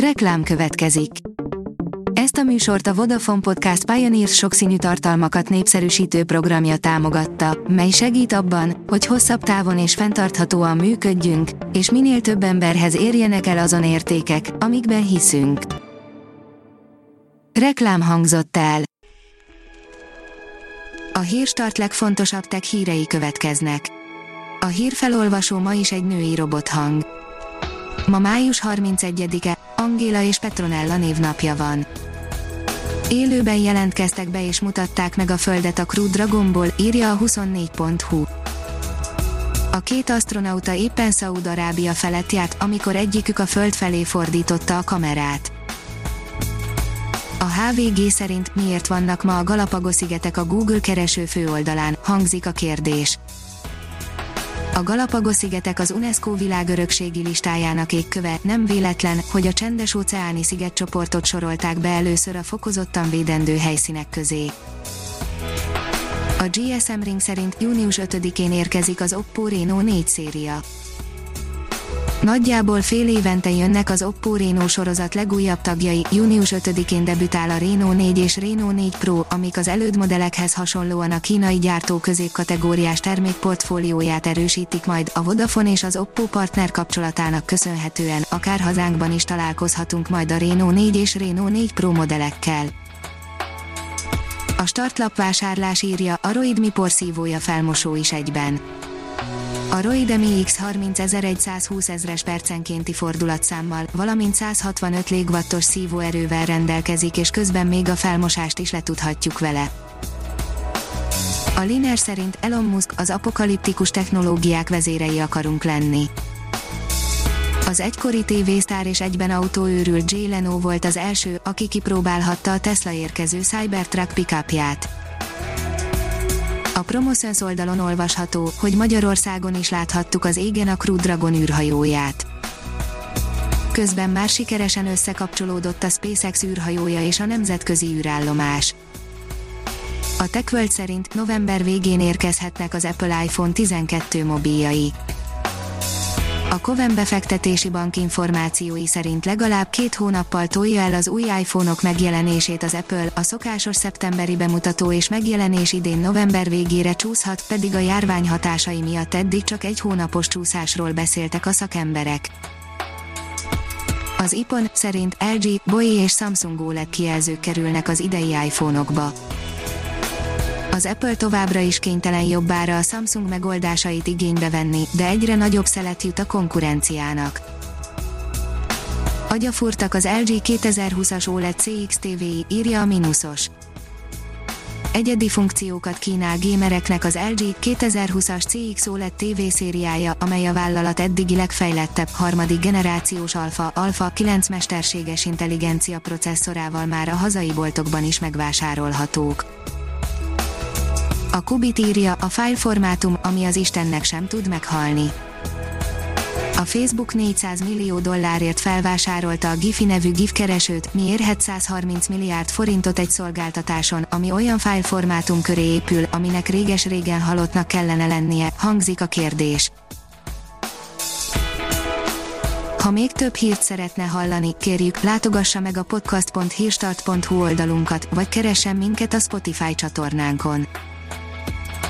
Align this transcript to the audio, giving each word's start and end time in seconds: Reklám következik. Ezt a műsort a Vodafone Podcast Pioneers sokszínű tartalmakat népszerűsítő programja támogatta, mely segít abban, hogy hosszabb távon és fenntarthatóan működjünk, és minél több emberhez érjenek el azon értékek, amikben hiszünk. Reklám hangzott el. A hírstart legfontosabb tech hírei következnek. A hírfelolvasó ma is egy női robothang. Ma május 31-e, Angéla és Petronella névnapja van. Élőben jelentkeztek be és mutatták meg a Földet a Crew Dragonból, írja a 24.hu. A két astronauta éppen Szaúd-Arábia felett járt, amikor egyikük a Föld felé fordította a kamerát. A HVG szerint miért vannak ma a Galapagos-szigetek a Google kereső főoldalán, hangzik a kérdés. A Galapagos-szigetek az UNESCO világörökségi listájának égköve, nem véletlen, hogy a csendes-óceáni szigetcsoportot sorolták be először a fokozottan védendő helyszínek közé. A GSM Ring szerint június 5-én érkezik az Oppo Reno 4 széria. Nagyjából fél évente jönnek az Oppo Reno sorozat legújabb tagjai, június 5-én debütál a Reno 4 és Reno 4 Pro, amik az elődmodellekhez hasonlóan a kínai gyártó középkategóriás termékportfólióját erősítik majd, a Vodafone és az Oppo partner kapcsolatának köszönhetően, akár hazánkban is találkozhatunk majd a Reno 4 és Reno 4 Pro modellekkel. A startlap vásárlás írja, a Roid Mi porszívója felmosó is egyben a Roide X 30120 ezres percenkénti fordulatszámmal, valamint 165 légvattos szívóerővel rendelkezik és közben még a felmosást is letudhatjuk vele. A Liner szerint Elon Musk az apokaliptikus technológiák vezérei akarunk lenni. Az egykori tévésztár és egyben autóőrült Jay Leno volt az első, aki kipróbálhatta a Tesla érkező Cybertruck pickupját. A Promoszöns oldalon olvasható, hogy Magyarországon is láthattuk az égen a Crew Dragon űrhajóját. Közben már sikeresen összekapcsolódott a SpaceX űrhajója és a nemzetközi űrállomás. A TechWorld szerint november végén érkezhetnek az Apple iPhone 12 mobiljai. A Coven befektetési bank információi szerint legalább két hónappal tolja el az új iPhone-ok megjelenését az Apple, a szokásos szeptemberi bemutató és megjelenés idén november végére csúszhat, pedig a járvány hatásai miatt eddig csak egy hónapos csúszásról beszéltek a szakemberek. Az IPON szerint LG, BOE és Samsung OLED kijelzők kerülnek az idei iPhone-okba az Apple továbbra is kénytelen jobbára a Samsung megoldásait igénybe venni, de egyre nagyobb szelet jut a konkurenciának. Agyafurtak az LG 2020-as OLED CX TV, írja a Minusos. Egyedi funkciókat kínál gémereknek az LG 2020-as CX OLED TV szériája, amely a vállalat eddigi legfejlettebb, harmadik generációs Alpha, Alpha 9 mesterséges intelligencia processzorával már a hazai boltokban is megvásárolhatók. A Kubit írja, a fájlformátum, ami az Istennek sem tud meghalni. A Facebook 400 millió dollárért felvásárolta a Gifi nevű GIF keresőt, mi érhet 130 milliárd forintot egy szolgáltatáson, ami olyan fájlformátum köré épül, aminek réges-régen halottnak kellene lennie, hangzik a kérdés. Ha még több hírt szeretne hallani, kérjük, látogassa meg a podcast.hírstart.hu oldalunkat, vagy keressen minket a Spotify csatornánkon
Reklám 0.00 0.42
következik. 0.42 1.10
Ezt 2.12 2.36
a 2.36 2.42
műsort 2.42 2.86
a 2.86 2.94
Vodafone 2.94 3.40
Podcast 3.40 3.84
Pioneers 3.84 4.34
sokszínű 4.34 4.76
tartalmakat 4.76 5.48
népszerűsítő 5.48 6.24
programja 6.24 6.76
támogatta, 6.76 7.58
mely 7.68 7.90
segít 7.90 8.32
abban, 8.32 8.84
hogy 8.86 9.06
hosszabb 9.06 9.42
távon 9.42 9.78
és 9.78 9.94
fenntarthatóan 9.94 10.76
működjünk, 10.76 11.50
és 11.72 11.90
minél 11.90 12.20
több 12.20 12.42
emberhez 12.42 12.96
érjenek 12.96 13.46
el 13.46 13.58
azon 13.58 13.84
értékek, 13.84 14.50
amikben 14.58 15.06
hiszünk. 15.06 15.60
Reklám 17.52 18.00
hangzott 18.00 18.56
el. 18.56 18.82
A 21.12 21.20
hírstart 21.20 21.78
legfontosabb 21.78 22.44
tech 22.44 22.62
hírei 22.62 23.06
következnek. 23.06 23.86
A 24.60 24.66
hírfelolvasó 24.66 25.58
ma 25.58 25.72
is 25.72 25.92
egy 25.92 26.04
női 26.04 26.34
robothang. 26.34 27.06
Ma 28.06 28.18
május 28.18 28.62
31-e, 28.64 29.55
Angéla 29.86 30.22
és 30.22 30.38
Petronella 30.38 30.96
névnapja 30.96 31.56
van. 31.56 31.86
Élőben 33.08 33.56
jelentkeztek 33.56 34.28
be 34.28 34.46
és 34.46 34.60
mutatták 34.60 35.16
meg 35.16 35.30
a 35.30 35.36
Földet 35.36 35.78
a 35.78 35.84
Crew 35.84 36.10
Dragonból, 36.10 36.66
írja 36.78 37.12
a 37.12 37.18
24.hu. 37.18 38.24
A 39.72 39.80
két 39.80 40.10
astronauta 40.10 40.74
éppen 40.74 41.10
Szaúd-Arábia 41.10 41.92
felett 41.92 42.32
járt, 42.32 42.56
amikor 42.62 42.96
egyikük 42.96 43.38
a 43.38 43.46
Föld 43.46 43.74
felé 43.74 44.04
fordította 44.04 44.78
a 44.78 44.82
kamerát. 44.84 45.52
A 47.38 47.44
HVG 47.44 48.10
szerint 48.10 48.54
miért 48.54 48.86
vannak 48.86 49.22
ma 49.22 49.38
a 49.38 49.44
Galapagos-szigetek 49.44 50.36
a 50.36 50.44
Google 50.44 50.80
kereső 50.80 51.24
főoldalán, 51.24 51.96
hangzik 52.02 52.46
a 52.46 52.50
kérdés. 52.50 53.18
A 54.76 54.82
Galapagos-szigetek 54.82 55.78
az 55.78 55.90
UNESCO 55.90 56.34
világörökségi 56.34 57.22
listájának 57.22 57.92
égköve, 57.92 58.38
nem 58.42 58.66
véletlen, 58.66 59.18
hogy 59.30 59.46
a 59.46 59.52
csendes-óceáni 59.52 60.42
szigetcsoportot 60.42 61.24
sorolták 61.24 61.78
be 61.78 61.88
először 61.88 62.36
a 62.36 62.42
fokozottan 62.42 63.10
védendő 63.10 63.56
helyszínek 63.56 64.06
közé. 64.10 64.46
A 66.38 66.48
GSM 66.50 67.00
Ring 67.02 67.20
szerint 67.20 67.56
június 67.60 67.98
5-én 68.02 68.52
érkezik 68.52 69.00
az 69.00 69.12
Oppo 69.12 69.48
Reno 69.48 69.80
4 69.80 70.08
széria. 70.08 70.60
Nagyjából 72.26 72.82
fél 72.82 73.08
évente 73.08 73.50
jönnek 73.50 73.90
az 73.90 74.02
Oppo 74.02 74.36
Reno 74.36 74.68
sorozat 74.68 75.14
legújabb 75.14 75.60
tagjai, 75.60 76.04
június 76.10 76.52
5-én 76.56 77.04
debütál 77.04 77.50
a 77.50 77.56
Reno 77.56 77.92
4 77.92 78.18
és 78.18 78.36
Reno 78.36 78.70
4 78.70 78.96
Pro, 78.96 79.24
amik 79.30 79.56
az 79.56 79.68
elődmodellekhez 79.68 80.54
hasonlóan 80.54 81.10
a 81.10 81.20
kínai 81.20 81.58
gyártó 81.58 81.98
középkategóriás 81.98 83.00
termékportfólióját 83.00 84.26
erősítik 84.26 84.86
majd, 84.86 85.10
a 85.14 85.22
Vodafone 85.22 85.70
és 85.70 85.82
az 85.82 85.96
Oppo 85.96 86.22
partner 86.22 86.70
kapcsolatának 86.70 87.46
köszönhetően, 87.46 88.24
akár 88.28 88.60
hazánkban 88.60 89.12
is 89.12 89.24
találkozhatunk 89.24 90.08
majd 90.08 90.32
a 90.32 90.36
Reno 90.36 90.70
4 90.70 90.96
és 90.96 91.14
Reno 91.14 91.48
4 91.48 91.72
Pro 91.72 91.92
modellekkel. 91.92 92.66
A 94.56 94.66
startlap 94.66 95.16
vásárlás 95.16 95.82
írja, 95.82 96.18
a 96.22 96.32
Roid 96.32 96.58
Mi 96.58 96.68
porszívója 96.68 97.38
felmosó 97.38 97.94
is 97.94 98.12
egyben 98.12 98.60
a 99.76 99.80
Roide 99.80 100.18
X 100.44 100.56
30120 100.56 101.88
ezres 101.88 102.22
percenkénti 102.22 102.92
fordulatszámmal, 102.92 103.86
valamint 103.92 104.34
165 104.34 105.10
légvattos 105.10 105.64
szívóerővel 105.64 106.44
rendelkezik 106.44 107.16
és 107.16 107.30
közben 107.30 107.66
még 107.66 107.88
a 107.88 107.96
felmosást 107.96 108.58
is 108.58 108.70
letudhatjuk 108.70 109.38
vele. 109.38 109.70
A 111.56 111.60
Liner 111.60 111.98
szerint 111.98 112.38
Elon 112.40 112.64
Musk 112.64 112.92
az 112.96 113.10
apokaliptikus 113.10 113.90
technológiák 113.90 114.68
vezérei 114.68 115.18
akarunk 115.18 115.64
lenni. 115.64 116.04
Az 117.66 117.80
egykori 117.80 118.24
tévésztár 118.24 118.86
és 118.86 119.00
egyben 119.00 119.30
autóőrült 119.30 120.10
Jay 120.10 120.28
Leno 120.28 120.58
volt 120.58 120.84
az 120.84 120.96
első, 120.96 121.40
aki 121.44 121.68
kipróbálhatta 121.68 122.52
a 122.52 122.60
Tesla 122.60 122.90
érkező 122.90 123.40
Cybertruck 123.40 124.14
pickupját. 124.14 125.05
A 126.76 126.82
Promoszöns 126.82 127.40
oldalon 127.40 127.78
olvasható, 127.78 128.50
hogy 128.58 128.76
Magyarországon 128.76 129.54
is 129.54 129.70
láthattuk 129.70 130.24
az 130.24 130.36
égen 130.36 130.68
a 130.68 130.76
Crew 130.76 130.96
Dragon 130.96 131.34
űrhajóját. 131.34 132.26
Közben 133.72 134.10
már 134.10 134.28
sikeresen 134.28 134.86
összekapcsolódott 134.86 135.82
a 135.82 135.88
SpaceX 135.88 136.42
űrhajója 136.42 137.02
és 137.02 137.20
a 137.20 137.24
nemzetközi 137.24 137.86
űrállomás. 137.86 138.74
A 140.18 140.28
TechWorld 140.30 140.70
szerint 140.70 141.14
november 141.14 141.64
végén 141.64 142.00
érkezhetnek 142.00 142.74
az 142.74 142.84
Apple 142.84 143.24
iPhone 143.24 143.52
12 143.52 144.24
mobiljai. 144.24 144.92
A 146.56 146.60
Coven 146.60 146.94
befektetési 146.94 147.68
bank 147.68 147.96
információi 147.96 148.86
szerint 148.86 149.24
legalább 149.24 149.70
két 149.70 149.94
hónappal 149.94 150.46
tolja 150.46 150.80
el 150.80 150.94
az 150.94 151.08
új 151.08 151.22
iPhone-ok 151.22 151.82
megjelenését 151.82 152.62
az 152.62 152.74
Apple, 152.74 153.06
a 153.14 153.22
szokásos 153.22 153.76
szeptemberi 153.76 154.36
bemutató 154.36 154.92
és 154.92 155.08
megjelenés 155.08 155.72
idén 155.72 155.98
november 155.98 156.48
végére 156.48 156.92
csúszhat, 156.92 157.44
pedig 157.48 157.74
a 157.74 157.78
járvány 157.78 158.28
hatásai 158.28 158.82
miatt 158.82 159.14
eddig 159.14 159.44
csak 159.44 159.64
egy 159.64 159.80
hónapos 159.80 160.28
csúszásról 160.28 160.92
beszéltek 160.92 161.46
a 161.46 161.52
szakemberek. 161.52 162.28
Az 164.18 164.32
IPON 164.32 164.70
szerint 164.72 165.16
LG, 165.34 165.60
BOE 165.64 166.02
és 166.02 166.12
Samsung 166.12 166.60
OLED 166.60 166.90
kijelzők 166.90 167.40
kerülnek 167.40 167.88
az 167.88 168.00
idei 168.00 168.30
iPhone-okba 168.44 169.12
az 170.76 170.86
Apple 170.86 171.14
továbbra 171.14 171.60
is 171.60 171.78
kénytelen 171.78 172.22
jobbára 172.22 172.76
a 172.76 172.82
Samsung 172.82 173.28
megoldásait 173.28 174.06
igénybe 174.06 174.50
venni, 174.50 174.82
de 174.92 175.06
egyre 175.06 175.34
nagyobb 175.34 175.66
szelet 175.66 176.02
jut 176.02 176.18
a 176.18 176.26
konkurenciának. 176.26 177.40
Agyafurtak 179.28 179.94
az 179.94 180.04
LG 180.04 180.40
2020-as 180.44 181.28
OLED 181.28 181.54
CX 181.58 181.98
TV, 181.98 182.22
írja 182.48 182.80
a 182.80 182.84
Minusos. 182.84 183.48
Egyedi 184.92 185.28
funkciókat 185.28 185.98
kínál 185.98 186.38
gémereknek 186.38 187.04
az 187.04 187.18
LG 187.30 187.56
2020-as 187.62 188.46
CX 188.46 188.86
OLED 188.86 189.12
TV 189.12 189.40
szériája, 189.48 190.14
amely 190.18 190.46
a 190.46 190.52
vállalat 190.52 191.00
eddigi 191.00 191.36
legfejlettebb, 191.36 192.08
harmadik 192.12 192.60
generációs 192.60 193.34
Alpha, 193.34 193.72
Alpha 193.74 194.08
9 194.08 194.48
mesterséges 194.48 195.24
intelligencia 195.24 195.98
processzorával 195.98 196.86
már 196.86 197.08
a 197.08 197.14
hazai 197.14 197.52
boltokban 197.52 198.04
is 198.04 198.18
megvásárolhatók. 198.18 199.55
A 201.32 201.40
Kubit 201.40 201.78
írja, 201.78 202.12
a 202.12 202.28
fájlformátum, 202.28 203.18
ami 203.22 203.44
az 203.44 203.56
Istennek 203.56 204.04
sem 204.04 204.26
tud 204.26 204.48
meghalni. 204.48 205.10
A 206.56 206.64
Facebook 206.64 207.14
400 207.14 207.60
millió 207.60 207.98
dollárért 207.98 208.60
felvásárolta 208.60 209.50
a 209.50 209.56
Gifi 209.56 209.84
nevű 209.84 210.10
GIF 210.10 210.32
keresőt, 210.32 210.94
mi 210.94 211.02
érhet 211.02 211.40
130 211.40 212.08
milliárd 212.08 212.50
forintot 212.50 212.98
egy 212.98 213.10
szolgáltatáson, 213.10 214.02
ami 214.02 214.30
olyan 214.30 214.58
fájlformátum 214.58 215.42
köré 215.42 215.64
épül, 215.64 216.04
aminek 216.10 216.48
réges-régen 216.48 217.20
halottnak 217.20 217.68
kellene 217.68 218.06
lennie, 218.06 218.52
hangzik 218.56 219.00
a 219.00 219.06
kérdés. 219.06 219.70
Ha 222.78 222.90
még 222.90 223.12
több 223.12 223.34
hírt 223.34 223.62
szeretne 223.62 224.04
hallani, 224.04 224.54
kérjük, 224.60 225.00
látogassa 225.00 225.60
meg 225.60 225.76
a 225.76 225.82
podcast.hírstart.hu 225.82 227.40
oldalunkat, 227.40 228.08
vagy 228.10 228.28
keressen 228.28 228.76
minket 228.76 229.14
a 229.14 229.18
Spotify 229.18 229.74
csatornánkon 229.74 230.66